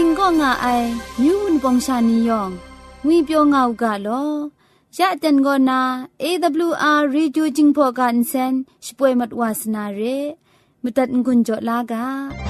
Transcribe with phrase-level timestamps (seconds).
[0.02, 0.66] ิงก็ง่าไอ
[1.20, 2.50] มิวนปองชานียอง
[3.04, 4.24] งุยเปียวง่าวกะลอ
[4.98, 5.80] ยะเต็นก็นา
[6.22, 8.54] AWR Reducing Program เซน
[8.84, 10.00] ช่วยมัดวาสนาเร
[10.82, 12.49] มุตัดกุญจลากา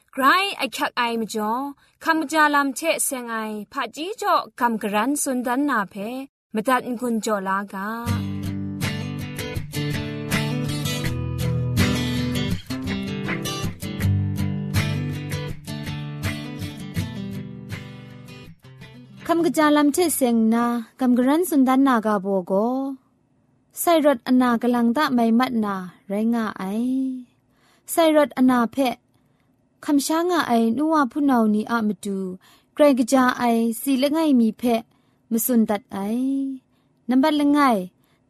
[0.13, 0.25] จาลำก็ไกร
[0.57, 1.51] ไอคักไอมจ่อ
[2.03, 3.37] คำกระจาลำเชะเซงไอ
[3.71, 5.95] ผาจีจ่อคำกระรันสุนดันนาเพ
[6.53, 7.87] มตัดกุญจ่อลากา
[19.27, 20.65] คำกระจาลำเชะเซงนา
[20.99, 22.53] คำกระรันสุนดันนากาโบโก
[23.79, 25.75] ไซรถอนากลังตะไม่มัดนา
[26.09, 26.63] ไรงาไอ
[27.91, 28.95] ไซรถอนาเพะ
[29.85, 32.17] คำช้างไอนัวผู้นานีอะมาดู
[32.73, 33.43] ไกรกะจาไอ
[33.81, 34.81] สีละไงมีเพะ
[35.31, 35.97] มสุนตัดไอ
[37.09, 37.59] นับบัดละไง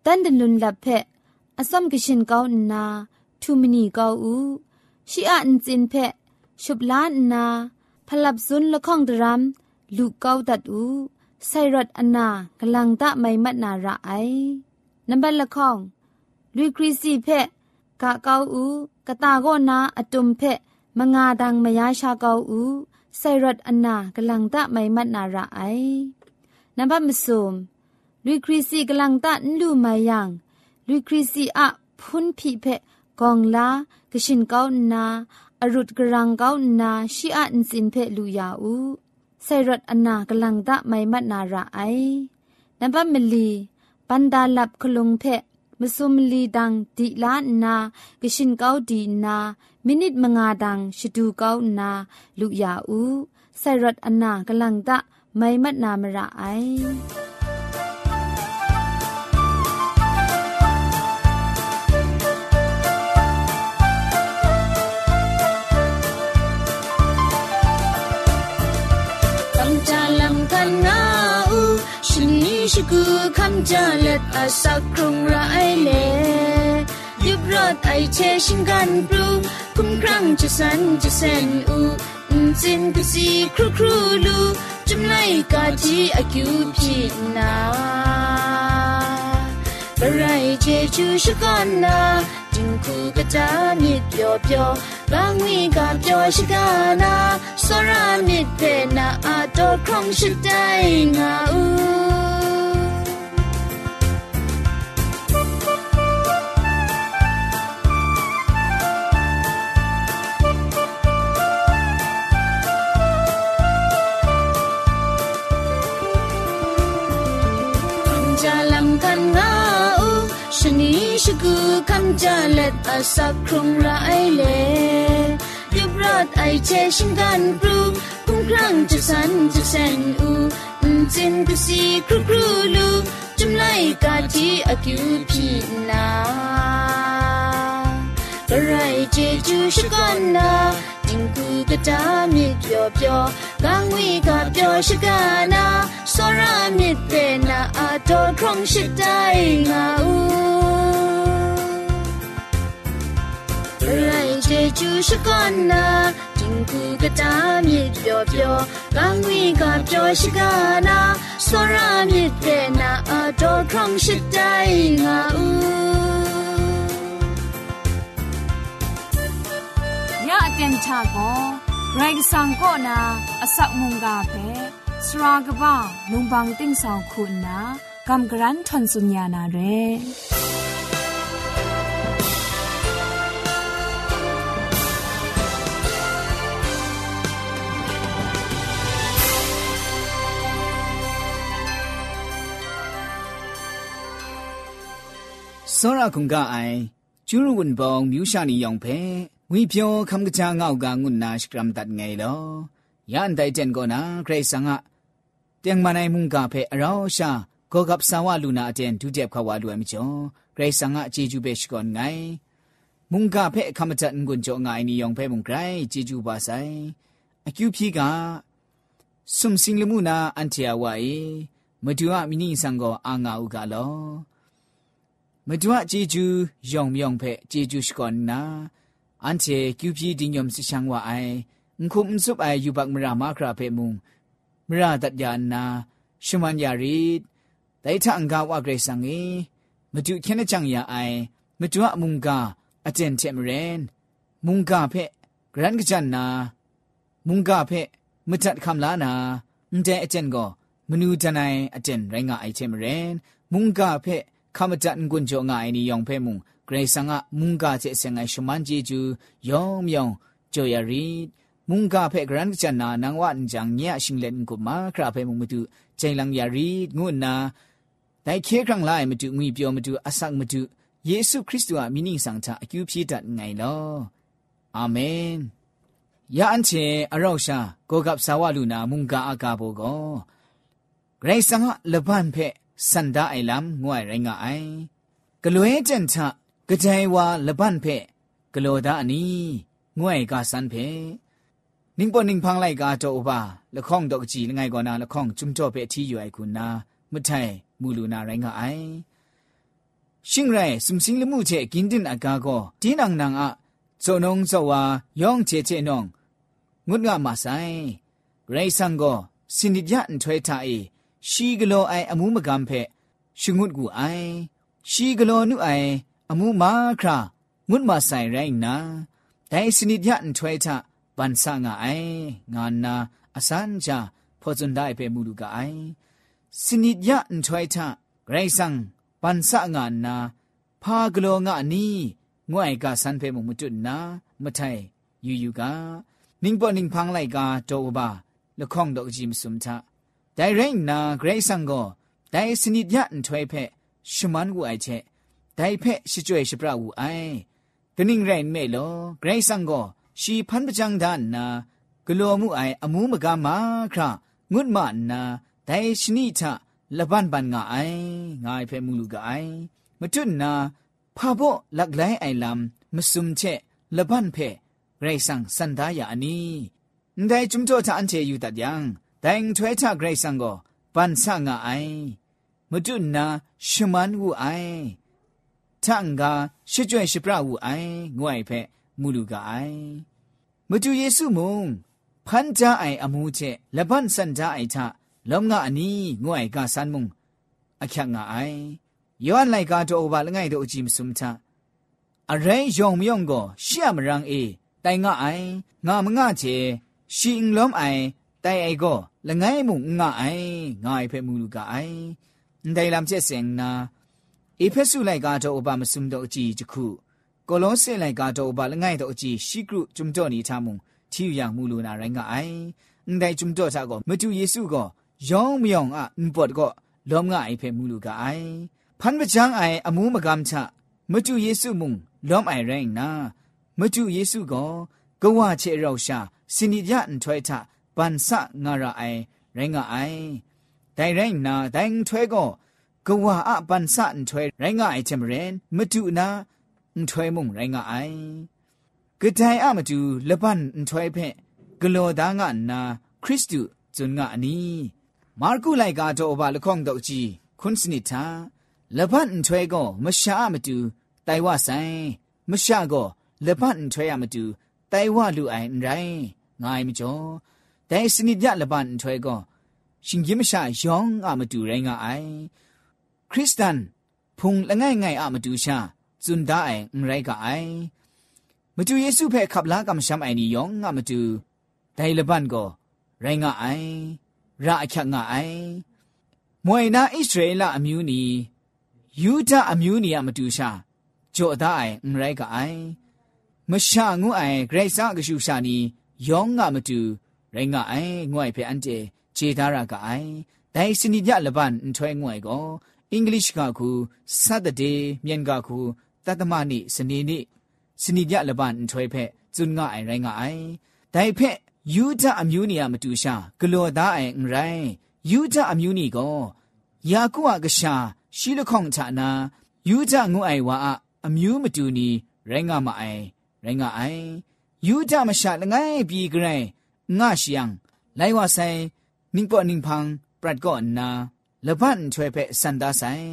[0.06, 1.04] ตันดลุนลับเพะ
[1.58, 2.84] อสมกชินเกาอนนา
[3.42, 4.36] ทูมินีเกาอู
[5.10, 6.12] ชีอะอินจินเพะ
[6.64, 7.46] ชุบล้านนา
[8.08, 9.42] พลับซุนละข้องดรัม
[9.98, 10.84] ลูกเกาตัดอู
[11.48, 12.28] ไซรถอนา
[12.60, 14.12] กลังตะไม่มัดนาระไอ
[15.10, 15.78] นับบัดละข้อง
[16.56, 17.46] ลุยคริสีเพะ
[18.02, 18.64] กะเกาอู
[19.08, 20.60] กะตาโกนาอตุมเพะ
[20.99, 22.63] มงาดังมยาชาเกาอู
[23.19, 25.61] ไซรัตอนนากลังตะไม่มัดนาระไอ
[26.77, 27.53] นับบัดมสุม
[28.25, 30.29] ลุยคริสีกลังตะนลูมายัง
[30.89, 31.67] ลุยคริสีอะ
[32.01, 32.81] พุนพีเพะ
[33.21, 33.69] กองลา
[34.13, 34.61] กชินเกา
[34.93, 35.05] นา
[35.61, 36.51] อรุดกรังเกา
[36.81, 38.75] นาชีอะอินสินเพะลูยาอู
[39.45, 41.81] ไซรัตอนนากลังตะไม่มัดนาระไอ
[42.81, 43.49] นับบัดมลี
[44.09, 45.43] ปันดาลับคลุงเพะ
[45.81, 47.35] มสุมลีดังดีลา
[47.65, 47.75] นา
[48.23, 49.37] กชินเกาดีนา
[49.87, 51.91] มินิทมงาดังชดูเกานา
[52.41, 53.01] ลุยาอู
[53.59, 54.99] ไซรัตอนากลังตะ
[55.37, 56.43] ไม่มัดนามระไอ
[72.72, 73.04] ชิกู
[73.38, 75.36] คำจาเล็ดอาสักครุงไร
[75.84, 75.90] เล
[77.26, 79.28] ยุบรอดไอเชชิงกันปลู
[79.76, 81.80] คุ้มครั้งจะสันจะเซนอู
[82.62, 83.96] จินกุสีครูครู
[84.26, 84.40] ลู
[84.90, 85.14] จำไล
[85.54, 86.96] กาจีอากิวพี
[87.36, 87.54] นา
[90.00, 91.98] บรายเจจูชกันนา
[92.62, 94.78] 辛苦个家你飘飘，
[95.10, 96.54] 让你个飘是个
[96.96, 100.84] 那，虽然你的那阿多空是带
[101.52, 102.71] 我。
[122.24, 123.88] จาเล็ดอาสักครุงไร
[124.36, 124.44] เล
[125.76, 127.80] ยุบรอดไอเชชิงกันปรู
[128.26, 130.32] คุ้มครั้งจะสันจะเซนอู
[131.16, 132.90] จินกุสีครูครูลู
[133.38, 133.64] จุมไล
[134.04, 135.48] กาจีอากิวพี
[135.90, 136.08] นา
[138.50, 138.74] กระไร
[139.12, 139.18] เจ
[139.48, 140.52] จูชกันนา
[141.08, 142.02] จิงกูกระตา
[142.34, 143.22] มิเปียวเปียว
[143.64, 145.20] กังวีกาเปียวชกา
[145.54, 145.66] นา
[146.14, 147.14] สรามิเต
[147.50, 149.20] นาอาโตครองชิดได้
[149.70, 150.16] งาอู
[153.86, 164.66] 人这就是干呐，真苦个大米飘飘，干为个飘是干呐，索拉米的那阿多空是带
[165.06, 165.62] 啊呜。
[170.28, 171.60] 呀，点查个，
[171.98, 172.90] 来个上个呐，
[173.40, 177.76] 阿萨蒙嘎呗，斯拉个吧，龙帮顶上困呐，
[178.06, 180.00] 甘格兰传苏尼亚那嘞。
[195.81, 196.77] စောရခုံကအိုင်
[197.29, 198.99] ကျူးရဝန်ပောင်မြူရှာနီယောင်ဖဲ
[199.51, 202.41] ငွေပြောခမ်ကချာငောက်ကငုနာစကရမ်တတ်ငယ်လော
[203.13, 204.71] ယန်တိုင်တန်ကိုနာဂရိတ်ဆန်က
[205.65, 207.31] တຽງမနိုင်မှုကဖဲအရောရှာ
[207.73, 210.17] ကောကပ်ဆာဝလူနာအတန်ဒုတက်ခဝါလူအမကျော်
[210.57, 212.23] ဂရိတ်ဆန်ကအချီကျူပဲရှိကောငိုင်
[213.13, 215.57] มุงกาเพ่คำจัดงุนจงไงนี่ยองเพ่มุงไกร
[215.93, 216.49] จีจูบาไซ
[217.45, 218.09] อคิวพีกา
[219.37, 220.87] สุมสิงลมุนาอันเทียวไว
[221.85, 223.75] มาดูอะมินิสังโกอางาอุกาโล
[225.54, 226.26] မဒွအជីဂျူ
[226.72, 228.42] ယောင်မြောင်ဖဲជីဂျူရှကွန်နာ
[229.24, 231.34] အန်ချေကျူပီဒီညုံစချန်ဝအိုင်
[231.80, 233.90] ငခုမစုပ်အိုင်ယူဘတ်မရာမာခရာဖဲမုံ
[234.70, 235.64] မရာတတ်ယာနာ
[236.26, 237.00] ရှမန်ယာရီ
[237.84, 239.20] ဒိုင်ထန်ကဝဂရေဆန်ငေ
[239.94, 241.18] မဒွခဲနချန်ယာအိုင်
[241.60, 242.28] မဒွအမုန်က
[242.88, 243.78] အတန်ချက်မရင်
[244.46, 245.04] မုန်ကဖဲ
[245.54, 246.26] ဂရန်ကချန်နာ
[247.28, 247.82] မုန်ကဖဲ
[248.30, 249.12] မတတ်ခမ်လာနာ
[249.72, 250.50] အန်တဲ့အတန်ကို
[250.90, 253.08] မနူတနိုင်အတန်ရိုင်းကအိုက်ချက်မရင်
[253.52, 254.18] မုန်ကဖဲ
[254.56, 256.36] ခမတန်ကွန်ကြောငါအနီယောင်ဖဲမုံ
[256.68, 259.00] ဂရေဆန်ငါမုန်ကချက်စငိုင်ရှမန်ဂျီဂျူ
[259.50, 260.14] ယောင်မြောင်
[260.54, 261.06] ဂျိုယာရီ
[261.70, 265.60] မုန်ကဖဲဂရန်ချန်နာနန်ဝန်ဂျန်ညရှင်လန်ကုမာခရာဖဲမုံမတူ
[266.00, 267.34] ချိုင်လန်ယာရီငုနာ
[268.26, 270.62] ဒိုင်ခေခရံလိုက်မတူငွေပြောမတူအဆက်မတူ
[271.10, 273.94] ယေရှုခရစ်တုဟာမိနိဆောင်ချအကျူပြေတတ်ငိုင်လော
[274.78, 275.34] အာမင်
[276.38, 277.58] ယာအန်ချေအရောက်ရှာ
[277.90, 280.12] ကိုကပ်ဆာဝလူနာမုန်ကအကာဘောကို
[281.22, 282.48] ဂရေဆန်ငါလဘန်ဖဲ
[282.91, 284.47] สันดาไอลำงวยไรงาไอ
[285.45, 286.29] กลัวจันทะ
[286.69, 287.87] กระจายวาละบันเพ
[288.55, 289.43] กลัวดาอันนี้
[290.01, 290.75] งวยกาสันเพ
[291.99, 293.41] นิ่งปอนิ่งพังไลกาโตอบา
[293.75, 296.67] ละข้องดอกจีละไงกอนาละข้องจุมจ่อเพที่อยู่ไอคุณนา
[297.13, 297.47] มุไทย
[297.81, 298.63] มูลูนาไรงาไอ
[300.31, 302.47] ชิงไรสุมสิงละมูเจกินดินอากาโก
[302.81, 303.49] ตีนังนางอะ
[304.03, 304.83] โซนงโซวา
[305.21, 306.05] ยองเจเจนอง
[306.89, 307.47] งุดงามาไซ
[308.53, 309.03] ไรสังโก
[309.57, 310.69] สินิยะอันถวยทาเอ
[311.31, 312.71] ชีกโลไออมูมะกัมเพ
[313.41, 314.01] ชงุดกูไอ
[314.91, 315.69] ชีกโลนุไอ
[316.31, 317.19] อมูมาครา
[317.71, 318.77] งุดมาใส่ไรนะ
[319.49, 320.77] แต่สนิดยันถวยทะ
[321.19, 321.87] บันสางไอ
[322.55, 322.95] งานนา
[323.35, 323.99] อสันจา
[324.41, 325.59] พอจนได้ไปมูลูกไอ
[326.65, 327.87] สนิดยันถวยทะ
[328.31, 328.73] ไรสัง
[329.23, 330.17] บันสางานนา
[330.83, 331.95] พากโลงะนี้
[332.53, 333.97] งวยกาสันเพมุมุจุนนา
[334.43, 334.77] มะไทย
[335.27, 335.71] ยูยูกา
[336.43, 338.09] นิงปอนิงพังไลกาโตบา
[338.59, 339.77] ละข้องดอกจิมสุมทะ
[340.39, 341.87] တိုင်ရင်နာဂရိတ်ဆန်ကို
[342.33, 343.71] တိုင်စနိဒယန်ထွေဖက်
[344.13, 345.03] ရှမန်ကူအိုက်ချက်
[345.59, 347.33] တိုင်ဖက်ရှိကျွေရှိပရဝူအိုင်
[347.97, 348.93] ဂနင်းရိုင်မဲလော
[349.23, 349.85] ဂရိတ်ဆန်ကို
[350.21, 351.45] ရှီဖန်ပကြံဒန်နာ
[352.07, 353.57] ဂလောမှုအိုင်အမှုမကမာ
[353.93, 354.03] ခရ
[354.53, 354.79] ငုဒမ
[355.11, 355.21] နာ
[355.69, 356.41] တိုင်ရှနိထ
[356.99, 358.07] လဘန်ပန်ငါအိုင်
[358.45, 359.53] ငါဖဲမူလူကအိုင်
[360.01, 360.53] မတွနာ
[361.17, 362.59] ဖာဘောလက်လိုက်အိုင်လမ်
[362.97, 363.59] မစုံချက်
[363.97, 364.49] လဘန်ဖဲ
[365.01, 366.37] ဂရိတ်ဆန်စန္ဒာယာအနီ
[367.31, 370.56] ဒိုင်ဂျုံတော့ချအန်ချေယူတတ်ယံแต่งถวยทะเกรซังก็ปันสะงะไอมดุนาชมันวูไอทังกาชิจ่วยชิ တိုင်ထွဲချဂရိတ်ဆန်ကို
[370.96, 372.00] ပန်ဆငါအိုင်
[372.72, 373.26] မတုနာ
[373.68, 374.80] ရှမန်ဝူအိုင်
[375.84, 376.22] ထန်က
[376.72, 378.66] ရှစ်ကျွဲ့ရှပရဝူအိုင်ငွိုင်ဖက်
[379.02, 379.82] မူလူကအိုင်
[380.70, 381.58] မတုယေစုမုံ
[382.28, 384.76] ဖန်ကြအိုင်အမှုချက်လပန်စန်ကြအိုင်ထ
[385.32, 385.90] လုံငါအနီ
[386.24, 387.04] ငွိုင်ကဆန်မုံ
[387.84, 388.60] အချက်ငါအိုင်
[389.26, 391.22] ယောဟန်လိုက်ကတော့ဘာလငိုင်တို့အကြည့်မစုံချ
[392.32, 394.52] အရင်ယုံမြုံကိုရှေ့မရန်အေး
[394.84, 395.48] တိုင်ငါအိုင်
[395.88, 396.56] ငါမငါချေ
[397.18, 398.02] ရှင်လုံးအိုင်
[398.44, 400.52] တိုင်အိကိုလငယ်မှုငါအိုင်
[400.86, 401.98] ငါဖဲမူလူကအိုင်
[402.76, 403.70] ဒိုင်လမ်ချက်စင်နာ
[404.62, 406.86] အေဖက်ဆုလိုက်ကတော့အပမစုံတော့အကြည့်တခု
[407.50, 410.74] ကိုလုံးစစ်လိုက်ကတော့အပလငယ်တော့အကြည့်ရှိကရုဂျုံတော့နေထားမှု
[411.12, 412.58] ထီယူရမှုလူနာရိုင်းကအိုင်
[413.22, 414.88] ဒိုင်ဂျုံတော့တာကိုမတူယေစုကို
[415.30, 416.72] ယောင်းမြောင်အန်ပတ်ကို
[417.12, 418.50] လောငါအိဖဲမူလူကအိုင်
[419.00, 420.54] ဖန်ပချန်းအိုင်အမှုမကမ်ချ
[421.12, 421.92] မမတူယေစုမုံ
[422.30, 423.10] လောအိုင်ရိုင်းနာ
[423.80, 424.72] မတူယေစုကို
[425.22, 426.20] ကဝချေရောက်ရှာ
[426.56, 427.50] စနိကြန်ထွဲထ
[428.02, 428.30] ပန်ဆ
[428.64, 429.20] ငါရအိုင်
[429.58, 430.24] ရိုင်းငါအိုင်
[430.98, 432.50] တိုင်ရိုင်းနာတိုင်ထွဲကို
[433.08, 436.28] ကဝအပန်ဆန်ထွဲရိုင်းငါအိုင်ချမရင်မတူနာ
[437.10, 438.18] ထွဲမုံရိုင်းငါအိုင်
[439.22, 441.34] ကတိုင်အမတူလပန်ထွဲဖက်
[441.82, 442.82] ဂလောသားငါနာ
[443.24, 443.62] ခရစ်တု
[443.96, 444.58] ဇွန်ငါအနီ
[445.42, 447.30] မာကုလိုက်ကတော့ဘာလခေါင်တော့ကြီး
[447.60, 448.24] ခွန်းစနိတာ
[448.98, 450.78] လပန်ထွဲကိုမရှာမတူ
[451.28, 452.02] တိုင်ဝဆိုင်
[452.52, 453.08] မရှာကို
[453.46, 454.44] လပန်ထွဲရမတူ
[454.92, 456.22] တိုင်ဝလူအိုင်ရိုင်း
[456.64, 457.26] ငိုင်းမကျော်
[457.91, 459.39] တိုင်စနိပြလပန်ထွဲကို
[460.07, 462.31] ရှင်ကြီးမရှာယောင်းအမတူရိုင်းငါအိုင်
[463.31, 463.79] ခရစ်စတန်
[464.39, 465.77] ဖုန်လငယ်ငယ်အမတူရှာ
[466.25, 467.71] ဇွန်ဒါအိုင်ရိုင်းကအိုင်
[468.77, 471.21] မတူယေစုဖဲขับลากำช้ำไอนี่ยองงะมตู
[471.97, 472.65] ไดละบันก็
[473.23, 473.65] ไรงะไอ
[474.65, 475.61] ရာအခက်ငါအိုင်
[476.67, 478.21] မွေနာဣသရေလအမျိုးနီ
[479.23, 480.69] ယူဒအမျိုးနီယမတူရှာ
[481.35, 482.81] ကြောအသားအိုင်မရိုက်ကအိုင်
[483.71, 485.77] မရှာငုအိုင်ဂရိတ်စာကရှုရှာနီ
[486.29, 487.01] ယောငါမတူ
[487.56, 488.98] ရိုင်းငါအိုင်ငွိုင်ဖေအန်တေ
[489.38, 490.30] ခြေသားရကအိုင်
[490.76, 492.66] ဒိုင်စနီပြလပန်ထွဲငွိုင်ကို
[493.12, 493.90] အင်္ဂလိပ်ကခု
[494.42, 494.94] စတ်တေ
[495.26, 495.78] မြန်ကခု
[496.26, 497.40] တတမနိစနေနိ
[498.04, 500.64] စနီပြလပန်ထွဲဖက်ဇွန်ငါအိုင်ရိုင်းငါအိုင်
[501.14, 501.58] ဒိုင်ဖက်
[501.96, 504.90] ယူဒအမျိုးနီယမတူရှာဂလောသားအိုင်ရိုင်း
[505.32, 506.38] ယူဒအမျိုးနီကို
[507.12, 507.94] ယာကုအကရှာ
[508.38, 509.30] ရှိလခေါင်ချနာ
[509.90, 510.78] ယူဒငုအိုင်ဝါ
[511.28, 512.10] အမျိုးမတူနီ
[512.50, 513.24] ရိုင်းငါမအိုင်
[513.66, 514.24] ရိုင်းငါအိုင်
[514.88, 516.68] ယူဒမရှာလငိုင်းပြီဂရိုင်း
[517.20, 517.64] ငါရှိယံ
[518.20, 518.80] လိုက်ဝဆိုင်
[519.36, 520.10] နင်းပေါ်နင်းဖန်း
[520.42, 521.10] ပရတ်ကောနာ
[521.68, 523.30] လဘန်ချွဲဖဲစန္ဒဆိုင်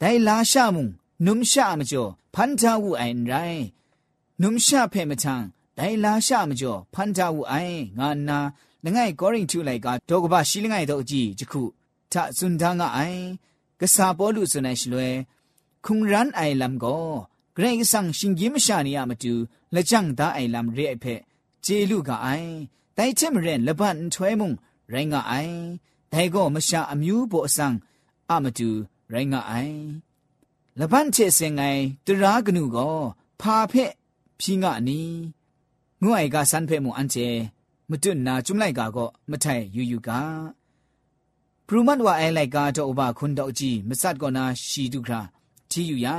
[0.00, 0.86] ဒိုင်လာရှာမုံ
[1.26, 3.64] နုံရှာမကျော်ဖန်တာဝူအိုင်ရိုင်း
[4.42, 5.44] နုံရှာဖဲမချန်း
[5.78, 8.38] ဒိုင်လာရှာမကျော်ဖန်တာဝူအိုင်ငါနာ
[8.84, 11.62] လငိုင်းကောရင်ချူလိုက်ကတော့ကပရှိလငိုင်းတော့အကြည့်တခု
[12.12, 13.22] ထစွန်ဒါငါအိုင်
[13.80, 15.08] ကစားပေါ်လူစွန်နေရှလွဲ
[15.84, 17.06] ခုံရန်အိုင်လမ်ကို
[17.54, 18.76] ဂရိတ်ဆန်ရှင်ကြီးမရှာ
[21.68, 24.50] နေရမတူလက်ကြံသားအိုင်လမ်ရဲအဖက်ဂျေလူကအိုင်တိုင်ချင်မရင်လဘန်ထွဲမုံ
[24.92, 25.56] ရိုင်းငါအိုင်
[26.12, 27.66] ဒိုင်ကိုမရှာအမျိုးပေါ်အစံ
[28.30, 28.68] အမတူ
[29.12, 29.78] ရိုင်းငါအိုင်
[30.80, 32.96] လဘန်ချေစင်ငိုင်တရာကနုကို
[33.40, 33.92] ဖာဖက်
[34.40, 35.00] ဖြီငါနီ
[36.02, 37.28] ငွအိုင်ကစန်ဖဲမွန်အန်ချေ
[37.90, 40.10] မတွနာจุမ်လိုက်ကာก็မထိုင်ယူယူက
[41.66, 45.20] ပရူမတ်ဝအိုင်လိုက်ကတော့ဘာခွန်းတော့ကြည့်မစတ်ကောနာရှီတုခရာ
[45.70, 46.16] ချီယူယံ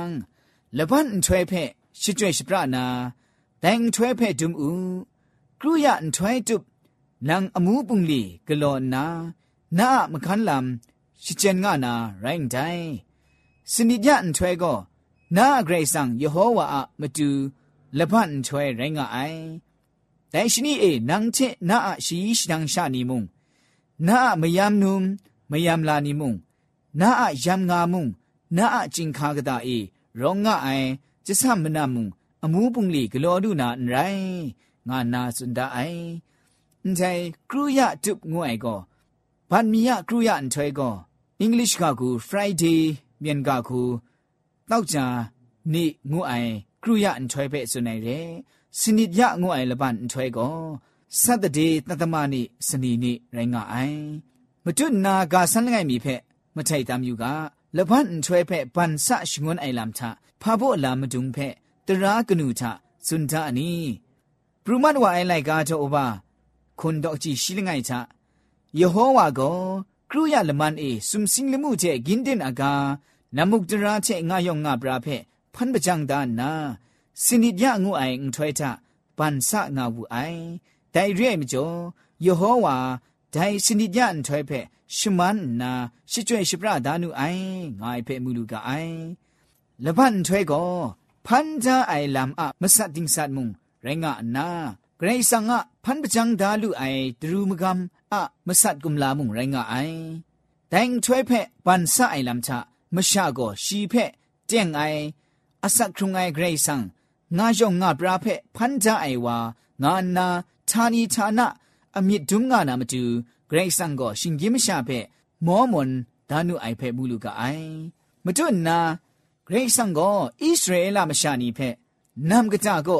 [0.78, 1.62] လဘန်ထွဲဖဲ
[2.00, 2.84] ရှိကျွဲရှိပရနာ
[3.62, 5.09] ဒိုင်ထွဲဖဲဒုံဦး
[5.62, 6.62] ครูยะอันทวยจุบ
[7.28, 9.04] นางอมูปุงลีกลอนนา
[9.78, 12.56] นาอะมคันลำชิเจนงานาไรน์ได
[13.72, 14.74] สนิยะอันทวยก็
[15.36, 17.30] นาเกรซังเยโฮวาอะมาดู
[17.98, 19.18] ละพันทวยไรงาไอ
[20.30, 21.38] แต่ชนีเอนางเช
[21.68, 23.22] นาอะชีชดังชานีมุง
[24.06, 25.02] นาอะมยามนุม
[25.50, 26.34] มยามลานีมุง
[27.00, 28.06] นาอะยามงามุง
[28.56, 29.68] นาอะจิงคากะตาเอ
[30.20, 30.68] ร้องงาไอ
[31.26, 32.06] จะซ้ำมนามุง
[32.42, 33.96] อมูปุงลีกลอดูนาไร
[34.88, 36.04] ငါနာစွန်ဒအိုင်
[36.82, 38.78] အန်တိုင်ကရူယတုငွိုင်ကို
[39.50, 40.94] ဗန်မီယကရူယအန်ထွဲကို
[41.40, 42.80] အင်္ဂလိပ်ကကူ Friday
[43.22, 43.82] မြန်ကကူ
[44.70, 44.98] တောက်ကြ
[45.72, 46.50] နေငွိုင်
[46.82, 48.26] ကရူယအန်ထွဲပဲစွန်နိုင်တယ်
[48.78, 50.56] စနိပြငွအိုင်လပန်ထွဲကို
[51.22, 54.02] စတ်တေတသမနိစနီနိရိုင်းငါအိုင်
[54.64, 56.20] မတွနာကဆန်းငိုင်မီဖက်
[56.56, 57.24] မထိုက်တမ်းယူက
[57.76, 60.00] လပန်ထွဲဖက်ပန်ဆရှငွန်အိုင်လမ်ထ
[60.42, 61.54] ဖာဖို့လာမဒုံဖက်
[61.86, 62.62] တရာကနုထ
[63.06, 63.70] စွန်တာအနီ
[64.69, 66.05] ပရမတ်ဝအိုင်လိုက်ကားတော့ဘာ
[66.79, 67.91] ခွန်တော့ကြည့်ရှိလငိုင်ချ
[68.79, 69.57] ယေဟောဝါကို
[70.11, 72.73] ကရုယလမန်အေစုံစင်းလမှုတဲ့ဂင်းတင်အကာ
[73.35, 75.23] နမုတ်တရာတဲ့ငါယောငါပရာဖက်
[75.53, 76.51] ဖန်ပကြံဒါနာ
[77.23, 78.71] สินิยะงูไออุทวยทะ
[79.17, 80.17] ปันสะงาวูไอ
[80.91, 81.67] ไดเรียมจ่อ
[82.25, 82.77] ยโฮวา
[83.31, 84.51] ไดสินิยะอุทวยเพ
[84.95, 85.71] ရှမန်နာ
[86.11, 87.45] ရှိကျွဲ့ရှိပရဒါနုအိုင်
[87.81, 88.99] ငိုင်ဖဲမူလူကအိုင်
[89.85, 90.71] လဘန်ထွဲကို
[91.25, 93.47] ဖန်ဂျာအိုင်လမ်အမဆတ်တင်းဆတ်မုံ
[93.86, 94.48] รงะนา
[94.98, 96.84] เกรงสังะพันปจังดาลุไอ
[97.20, 97.78] ตรูมกรรม
[98.12, 99.74] อะมสัดกุมลามุงไรงะไอ
[100.70, 102.58] แต่งช่วยเพะปันสะไอลำชะ
[102.94, 104.10] มชาโกชีเพะ
[104.46, 104.80] เจงไอ
[105.62, 106.80] อาศักครุงไอเกรงสัง
[107.36, 109.36] งาจงงาปราเพะพันจาไอวา
[109.82, 110.26] งานนา
[110.68, 111.46] ทานีทานะ
[111.96, 113.02] อมิดดุมงานามจู
[113.48, 115.04] เกรงสังก็ชิงกิมชาเพะ
[115.46, 115.90] มอมน
[116.30, 117.42] ดานุไอเพะมูลูกไอ
[118.24, 118.78] มจุนนา
[119.44, 120.10] เกรงสังก็
[120.42, 121.74] อิสราเอลามชานีเพะ
[122.30, 122.98] นำกระจาก็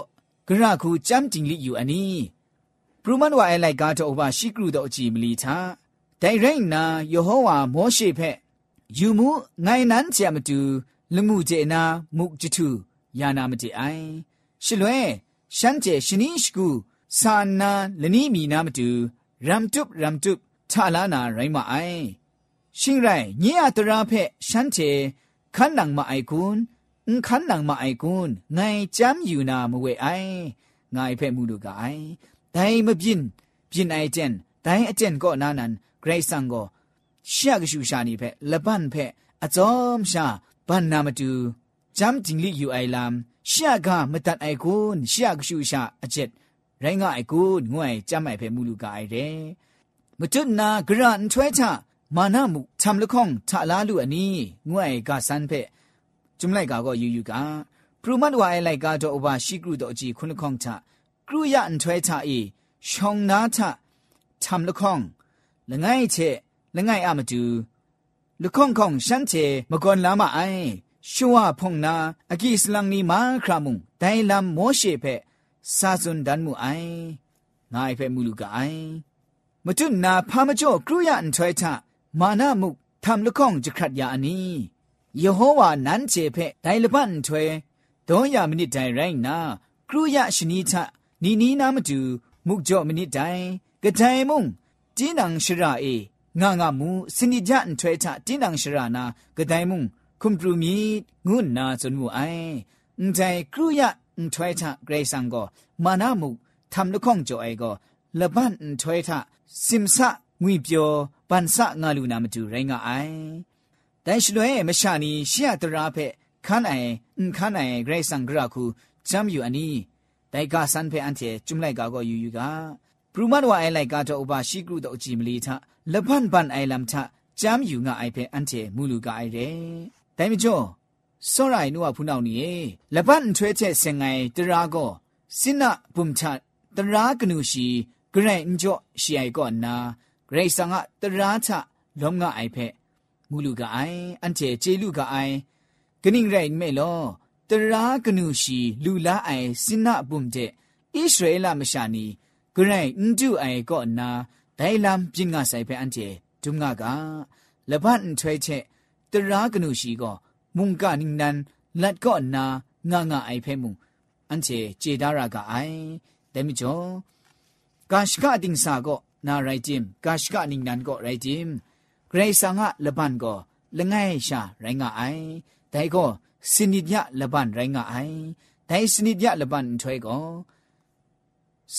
[1.42, 2.16] งลิอยู่อันนี้
[3.04, 5.58] ပရမန်ဝါအဲလိုက်ကားတော့ဘာရှိကရုတော့အကြည့်မလီသာ
[6.22, 8.36] ဒိုင်ရိုင်းနာယေဟောဝါမောရှေဖက်
[8.98, 9.30] ယူမှု
[9.66, 10.60] ငိုင်နန်းချမတူ
[11.16, 11.82] လမှုကျေနာ
[12.18, 12.68] မုကြတု
[13.20, 14.06] ယာနာမတိအိုင်
[14.66, 15.00] ရှလွဲ
[15.58, 16.68] ရှမ်းကျေရှနီးရှကူ
[17.20, 18.88] စာနာလနီမီနာမတူ
[19.48, 20.40] ရမ်တုပ်ရမ်တုပ်
[20.72, 22.04] ထလာနာရိုင်းမအိုင်
[22.80, 24.92] ရှင်ရိုင်ညေအတရာဖက်ရှမ်းကျေ
[25.56, 26.60] ခန်းနံမအိုင်ကွန်း
[27.11, 30.35] န်ခန်းနံမအိုင်ကွန်းငိုင်ကြမ်းယူနာမဝဲအိုင်
[30.95, 32.05] ငိုင်ဖဲ့မှုလူကအိုင်
[32.57, 33.25] ဒိုင်မပြင်း
[33.71, 34.33] ပြင်းအိုင်ကျန်
[34.67, 36.67] ဒိုင်အကျန်ကောနာနန်ဂရိတ်ဆန်ကို
[37.35, 39.11] ရှက်ကရှူရှာနေဖက်လပန်ဖက်
[39.45, 39.73] အစုံ
[40.11, 40.27] ရှာ
[40.69, 41.31] ဘာနာမတူ
[41.99, 43.13] ဂျမ်ဂျင်းလီယူအိုင်လမ်
[43.51, 46.31] ရှက်ကမတန်အိုင်ကွန်းရှက်ကရှူရှာအကျက်
[46.83, 49.37] ရိုင်းကအိုင်ကွန်းငွေကြမ်းမိုင်ဖက်မူလူကအိုင်တဲ့
[50.21, 51.63] မတွနာဂရန်ထွဲချ
[52.17, 55.67] မာနမှုချမ်လခေါင်ထလာလူအနီးငွေကဆန်ဖက်
[56.40, 60.76] จุนนากรันช่วยชามานามุทำละข้องทะลาลูอันนี้งวยกาสันเพ่จุมไลกาก็ยูยูกาพรูมันวาไอไลกาโตอบาชิกรุโตอจีคุณข้องทะ
[61.28, 62.40] กรุยะอันถวยทะอี
[62.90, 63.70] ชองนาทะ
[64.44, 65.00] ทำละข้อง
[65.70, 66.16] ละไงเช
[66.76, 67.44] ละไงอะมาดู
[68.42, 69.34] ละข้องของฉันเช
[69.72, 70.40] มกอนลามาไอ
[71.14, 71.96] ชัวพงนา
[72.32, 75.06] อากิสลังนีมาครามุงไดลำโมเชเพ
[75.78, 76.66] ซาซุนดันมูไอ
[77.74, 78.58] งายเพมูลูกาไอ
[79.66, 81.74] มตุนนาพามจ่อกรุยะอันถวยทะ
[82.20, 82.70] มานามุ
[85.10, 87.44] ทำละข้องจะครัดยาอันนี้ယေဟောဝါနန်းချေဖက်ဒိုင်လပန်ထွဲ
[88.08, 89.38] ဒေါ်ရမိနစ်တိုင်ရိုင်းနာ
[89.90, 90.74] ကရုယရှနီချ
[91.24, 92.00] နီနီနာမတူ
[92.48, 93.42] မုကြော့မိနစ်တိုင်
[93.84, 94.42] ကတိုင်မုံ
[94.98, 95.96] တင်းနန်ရှရာအေ
[96.40, 99.04] ငါငါမူစနိကြန်ထွဲချတင်းနန်ရှရာနာ
[99.38, 99.82] ကတိုင်မုံ
[100.22, 100.76] คุมปรูมี
[101.28, 102.20] งุนนาจนมูไอ
[103.00, 103.20] อุ้งใจ
[103.54, 105.44] ครูยะอุ้งถวยทะเกรซังก็
[105.84, 106.30] มานามุ
[106.74, 107.72] ทำลูกข้องจ่อไอก็
[108.20, 109.20] ละบ้านอุ้งถวยทะ
[109.66, 110.10] ซิมสะ
[110.44, 110.88] งุยเปียว
[111.30, 112.90] ปันสะงาลูนามาจูไรงาไอ
[114.03, 119.87] 但是嘞，没啥呢，下得拉佩，看哎，嗯看哎，格上格拉库，怎么有安尼？
[120.31, 122.41] 但家三佩安贴，怎么来搞个悠悠个？
[123.13, 125.49] ပရမတ်ဝအိုင်လိုက်ကတော့ဘာရှိကရုတော့အကြည့်မလီထ
[125.93, 126.93] လပန်ပန်အိုင်လမ်ထ
[127.41, 129.57] ဂျမ်ယူငါအိုင်ဖဲအန်တေမူလူကအိုင်တယ်
[130.17, 130.65] တိုင်မကျော်
[131.33, 132.53] စောရိုင်နုဝဖူနောက်နီယေ
[132.95, 134.91] လပန်ထွဲချက်စင်ငိုင်တရာကော
[135.39, 135.63] စိန
[135.95, 136.23] ပုံချ
[136.77, 137.67] တရာကနုရှိ
[138.13, 139.75] ဂရိုင်ညော့ရှိအိုင်ကောနာ
[140.29, 141.51] ဂရိတ်ဆန်ကတရာချ
[142.01, 142.67] လုံငါအိုင်ဖဲ
[143.31, 145.35] မူလူကအိုင်အန်ကျေကျေလူကအိုင်
[146.03, 147.01] ဂနင်းရိုင်မဲလော
[147.49, 150.51] တရာကနုရှိလူလာအိုင်စိနအပုန်တဲ့ဣ
[150.95, 152.05] သရေလမရှာနီ
[152.55, 154.09] ဂရိုင်အန်တူအိုင်ကောနာ
[154.59, 156.09] ဒိုင်လမ်ပြင်းငါဆိုင်ဖဲအန်ကျေ
[156.43, 156.85] ဒုံငါက
[157.71, 158.63] လဘန်ထွဲချက်
[159.13, 160.17] တရာကနုရှိကော
[160.57, 161.37] မုန်ကနင်းနန်
[161.83, 162.45] လတ်ကောနာ
[162.91, 163.71] ငါငါအိုင်ဖဲမူ
[164.29, 165.81] အန်ကျေကျေဒါရာကအိုင်
[166.35, 166.87] ဒဲမီကျော်
[167.93, 171.49] ကာရှကအတင်းစာကောနာရိုင်ဂျင်ကာရှကနင်းနန်ကောရိုင်ဂျင်
[172.10, 173.34] าไรจิมกาชกะนิงนันก็ไรจิมเกรซังะละบันก็
[173.78, 173.96] ละไง
[174.28, 175.02] ชาไรงาไอ
[175.72, 176.06] แต่ก็
[176.52, 177.96] สนิดยะละบันไรงาไอ
[178.68, 180.18] แต่สนิดยะละบันถวยก็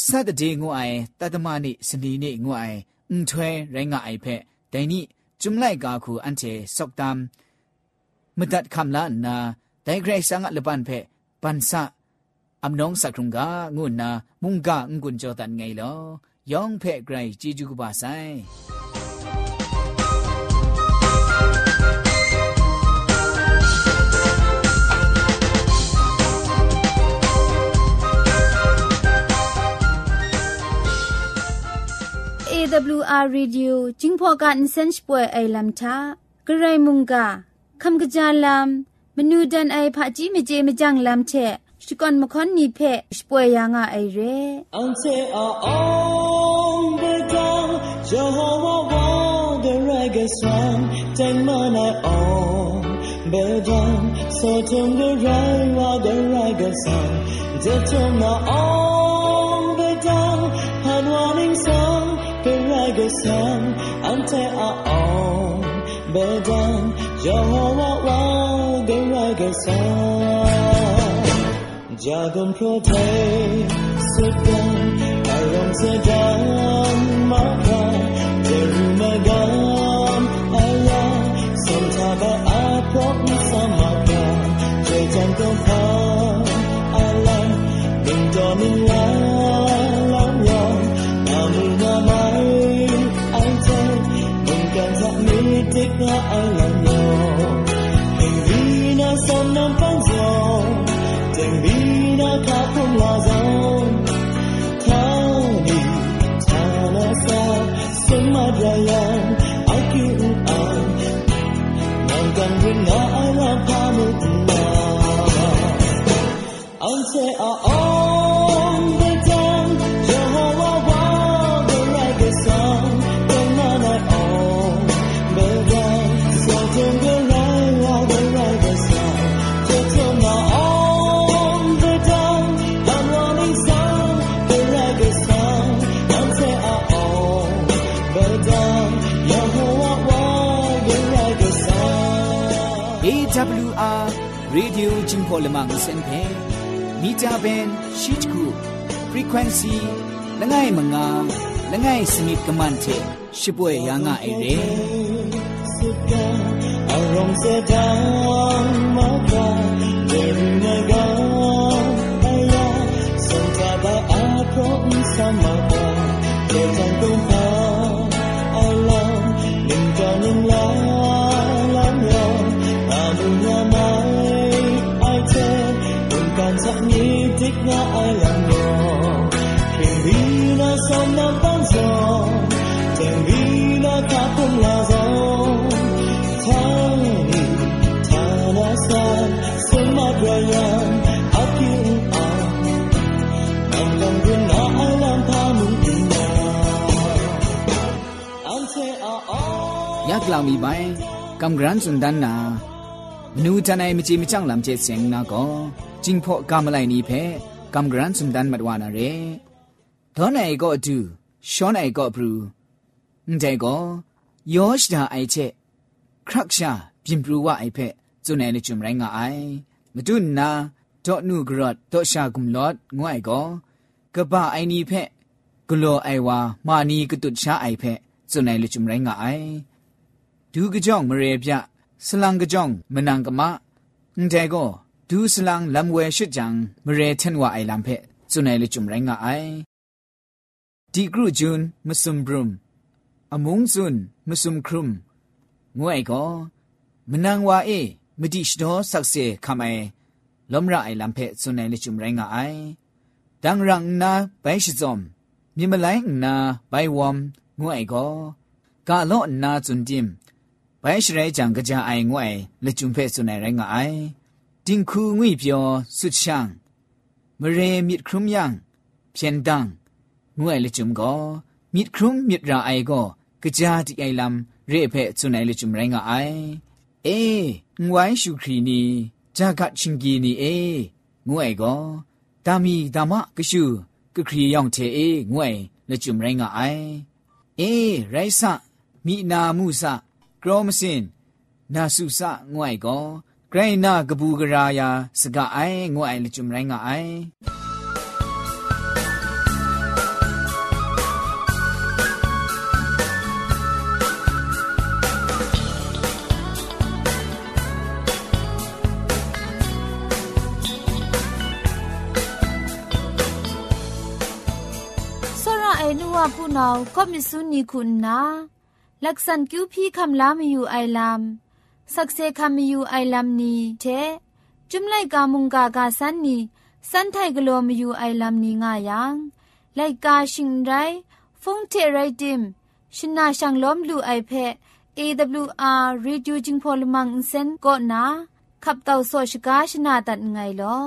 [0.06, 0.80] สัตเดงไอ
[1.18, 2.62] ตัตมานิสนีนิงไอ
[3.10, 4.26] อุ้งถวยไรงาไอเพ
[4.70, 5.04] แต่นี่
[5.42, 6.42] จุมไลกาคูอันเท
[6.76, 7.16] สกตาม
[8.38, 9.36] มดัดคำละนา
[9.84, 10.90] แต่เกรซังละปันเพ
[11.42, 11.82] ปันสะ
[12.64, 14.10] อำนองสักครุงกางุนนา
[14.42, 15.92] มุงกาองุนจอตันไงลอ
[16.52, 18.04] ยองเพไกรจีจูกบาไซ
[32.71, 35.97] AWR Radio จึงพอกันเซนช์ป่วยไอลัมทา
[36.47, 37.27] กระไรมุงกา
[37.83, 38.67] คำกระจาลัม
[39.17, 41.33] มนูดันไอผาจีเมเจมจังลัมเช
[41.85, 42.79] สกอนมคอนนีเพ
[43.17, 44.39] ช่วยยังอะไอเร่
[44.75, 45.03] อันเซ
[45.35, 45.77] อออ
[46.79, 47.03] งเด
[47.33, 47.67] จัง
[48.09, 49.07] จะฮาวาวา
[49.61, 50.75] เดรกะซัง
[51.15, 52.19] เจงมานายออ
[52.71, 52.73] ง
[53.29, 53.33] เบ
[53.67, 53.99] จัง
[54.35, 55.27] โซทงเดร
[55.77, 55.79] ว
[58.49, 58.90] อ
[63.11, 65.61] 세상 안테아온
[66.13, 66.95] 배단
[67.25, 69.71] 여호와와 그에게서
[71.97, 73.67] 작은 프로테
[74.15, 79.29] 슬픈 바람 세단 마카 제루메가
[80.57, 80.89] 알라
[81.67, 84.11] 선타가 아프니 사마카
[84.83, 85.69] 제장도 파
[86.97, 87.27] 알라
[88.03, 88.80] 능더는
[108.07, 109.10] Semadaya
[144.53, 146.21] Jehovah wa the reggae song AWR ရေဒီယိုဂျင်းဖော်လမန်စင်ပေ
[147.01, 147.65] မီတာဘန်
[147.99, 148.43] ရှိတခု
[149.11, 149.75] frequency
[150.39, 151.07] လငယ်မငါ
[151.71, 152.97] လငယ်စနိကမန်ချေ
[153.39, 154.55] ရှိပွဲရငါအေရေ
[156.95, 158.03] Arong sedang
[158.67, 158.90] maka
[200.21, 200.87] ယက်လောင်မီပိုင်
[201.41, 202.33] ကမ်ဂရန်စွန်ဒန်နာ
[203.43, 205.51] နူတနိုင်မချီမချောင်းလမ်ချေစ ेंग နာကို
[206.03, 207.21] ဂျင်းဖော့ကမလိုက်နီဖဲ
[207.73, 209.11] ကမ်ဂရန်စွန်ဒန်မတ်ဝါနာရဲ
[210.17, 210.97] ဒေါ်နိုင်ကိုအတူ
[211.51, 212.31] ရှောနိုင်ကိုဘရူ
[213.27, 213.81] အန်တဲကို
[214.55, 215.51] ယောရှဒါအိုက်ချက်
[216.27, 216.71] ခရက်ရှာ
[217.03, 217.87] ပြင်ပရူဝအိုက်ဖဲ
[218.25, 219.43] ဇွန်နယ်လေချုံရိုင်းငါအိုင်
[219.95, 220.49] မတုနာ
[221.05, 223.45] ဒေါ်နုဂရတ်ဒေါ်ရှာကုမ်လော့ငွိုင်ကို
[224.15, 225.01] ကပအိုင်နီဖဲ
[225.67, 227.93] ဂလောအိုင်ဝါမာနီကတုတ်ရှာအိုက်ဖဲ
[228.31, 229.70] ဇွန်နယ်လေချုံရိုင်းငါအိုင်
[230.53, 231.51] ဒူးကကြောင်မရေပြ
[232.05, 233.41] စလန်ကကြောင်မနန်ကမ
[234.15, 234.69] အန်တဲကို
[235.09, 236.45] ဒူးစလန်လမ်ဝဲရှိကြံ
[236.85, 237.95] မရေထန်ဝအိုင်လမ်ဖဲ
[238.31, 239.51] ဇွန်နယ်လေချုံရိုင်းငါအိုင်
[240.93, 242.47] ဒီဂရုဂျွန်းမစုံဘရုံ
[243.33, 244.85] အမုံဇွန်းမစုံခရုံ
[245.79, 246.29] ငွေကို
[247.11, 247.81] မနန်ဝါအေ
[248.21, 249.71] မတိရှတော်ဆက်ဆေခမဲ
[250.51, 252.59] လမ်ရအိုင်လမ်ဖဲဇွန်နယ်လေချုံရိုင်းငါအိုင်
[253.43, 254.11] ဒန်ရန်နာ
[254.43, 254.93] ဘိုင်ရှိဇုံ
[255.57, 256.33] မြမလိုင်းနာ
[256.71, 257.17] ဘိုင်ဝမ်
[257.61, 258.13] ငွေကို
[258.87, 260.07] ကာလော့နာဇွန်တင်
[260.83, 263.99] ဘိုင်းရှရဲကြံကြအိုင်ငွိုင်လက်ကျုံဖဲဆုနိုင်ရိုင်းငါအိုင်
[264.65, 265.65] တင်ခုငွေပြော
[265.97, 266.37] ဆွချံ
[267.41, 268.43] မရေမြစ်ခရုံယံ
[269.15, 269.69] ဖြန်ဒန်း
[270.39, 271.19] ငွေလက်ကျုံကို
[271.73, 273.05] မြစ်ခရုံမြစ်ရာအိုင်ကို
[273.57, 274.35] ကြာတိအိုင်လမ်
[274.71, 276.41] ရေဖဲဆုနိုင်လက်ကျုံရိုင်းငါအိုင်
[277.07, 277.19] အေ
[277.87, 278.81] ငွိုင်းရှုခရီနီ
[279.37, 280.55] ဂျာကချင်းဂီနီအေ
[281.29, 281.81] ငွေကို
[282.45, 283.63] တာမီဒါမကရှု
[284.15, 285.49] ကခရီယောင်ချေအေငွေ
[285.89, 286.85] လက်ကျုံရိုင်းငါအိုင်
[287.59, 287.71] အေ
[288.13, 288.41] ရိုင်းဆ
[289.05, 289.83] မိနာမှုဆ
[290.43, 291.03] กรมสิน
[291.75, 292.99] นาสุสะง่วยก็
[293.49, 294.89] ไกรนากบูกรายา
[295.21, 295.57] สกาไอ
[295.95, 296.89] ง่วยลจุมไรงะไอ
[315.99, 318.19] นูว่าผู้นาก็มิสุนีคุณนะ
[319.04, 321.20] ลักษันคิวพี่คำลามีอยู่ไอลาม
[321.94, 323.84] สักเซคำมีอยู่ไอลามนี้เท
[324.70, 326.36] จุมไลกามุงกากาสันนี
[326.90, 329.14] สันไทกโลมีอยู่ไอลามนี้ง่ายัง
[329.76, 330.72] ไลกาชิงไร
[331.42, 332.40] ฟงเทไรดิม
[332.96, 334.32] ชินาชังล้อมลูไอเพ
[334.98, 338.04] AWR Reducing Polymer Insen ก็นา
[338.64, 340.78] ขับเต่าโซชกาชนาตัดไงลอ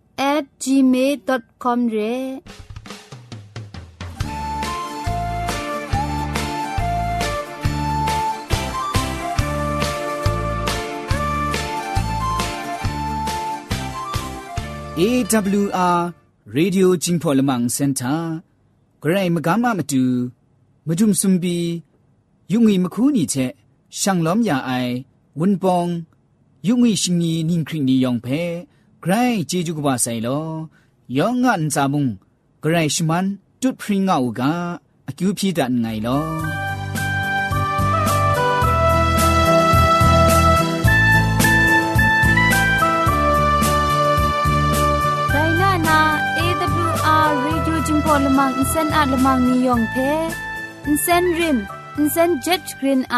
[0.17, 2.13] at gmail.com ရဲ
[14.95, 15.01] เอ
[15.63, 16.07] วอาร์
[16.53, 18.35] เรดิโอจิงพอลมังเซ็นเตอร์
[19.01, 20.05] ไกรมกามามาดู
[20.87, 21.57] มาจุมซุมบี
[22.51, 23.35] ยุงอีมคูนี่เช
[23.99, 24.71] ช่างล้อมยาไอ
[25.39, 25.87] วุนปอง
[26.67, 28.27] ยุงอีชิงนีนิงคริงนียองเพ
[29.01, 29.13] ใคร
[29.49, 30.27] จีจุกบาไซโล
[31.17, 32.05] ยองงันซาบุง
[32.61, 33.25] ใครชมัน
[33.61, 34.51] จุดพริงเอากา
[35.07, 36.07] อคิวพีดันไงโล
[48.05, 49.95] พอลมังอินเซนอาลมังนิยองเพ
[50.85, 51.57] อินเซนริม
[51.97, 53.17] อินเซนเจ็ดกรีนไอ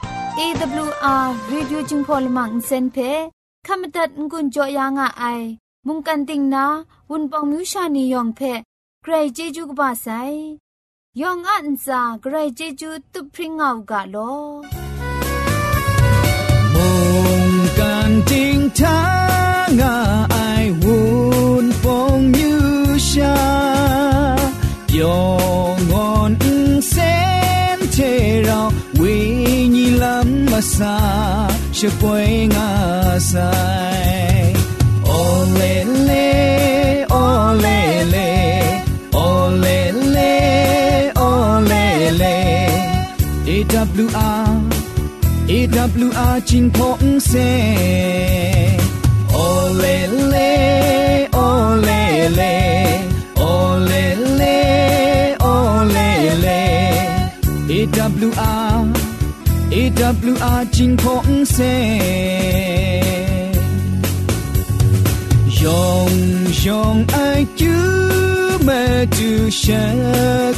[0.40, 2.96] AWR Radio จึงพอลมังเซนเพ
[3.66, 5.24] ขมตัดงุนจอยางอไอ
[5.86, 6.64] มุงกันติงนา
[7.10, 8.40] วุนปองมิวชานียองเพ
[9.02, 10.08] ใครเจจูกบาไซ
[11.20, 11.66] ยองอัน
[30.61, 34.53] sa she poing asai
[35.09, 35.73] ole
[36.07, 36.29] le
[37.09, 37.81] ole
[38.13, 38.29] le
[39.13, 39.79] ole
[40.15, 40.33] le
[41.17, 41.85] ole
[42.21, 42.37] le
[43.57, 44.05] awr
[45.57, 47.49] awr jing phong se
[49.33, 49.97] ole
[50.33, 50.51] le
[51.33, 52.90] ole le
[60.00, 61.58] AWR จิงพงเซ
[65.62, 66.12] ยอง
[66.64, 67.16] ยองไอ
[67.60, 67.76] จู
[68.64, 68.68] เม
[69.16, 69.84] จูชะ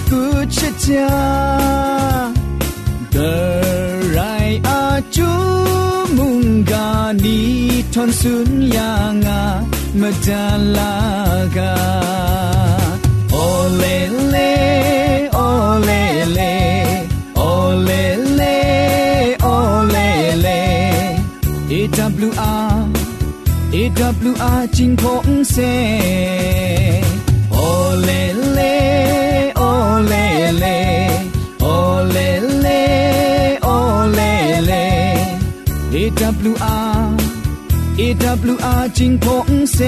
[0.08, 0.22] กุ
[0.56, 1.10] ชะจา
[3.14, 5.32] Gerai aju
[6.16, 7.40] munggani
[7.92, 9.40] ton sun yanga
[10.00, 11.72] medalaga
[12.78, 13.01] Olele
[24.73, 25.61] 金空色，
[27.51, 31.19] 哦嘞嘞，哦嘞嘞，
[31.59, 35.37] 哦嘞嘞，哦嘞嘞
[35.93, 37.17] ，A W R
[37.99, 39.83] A W R 金空色。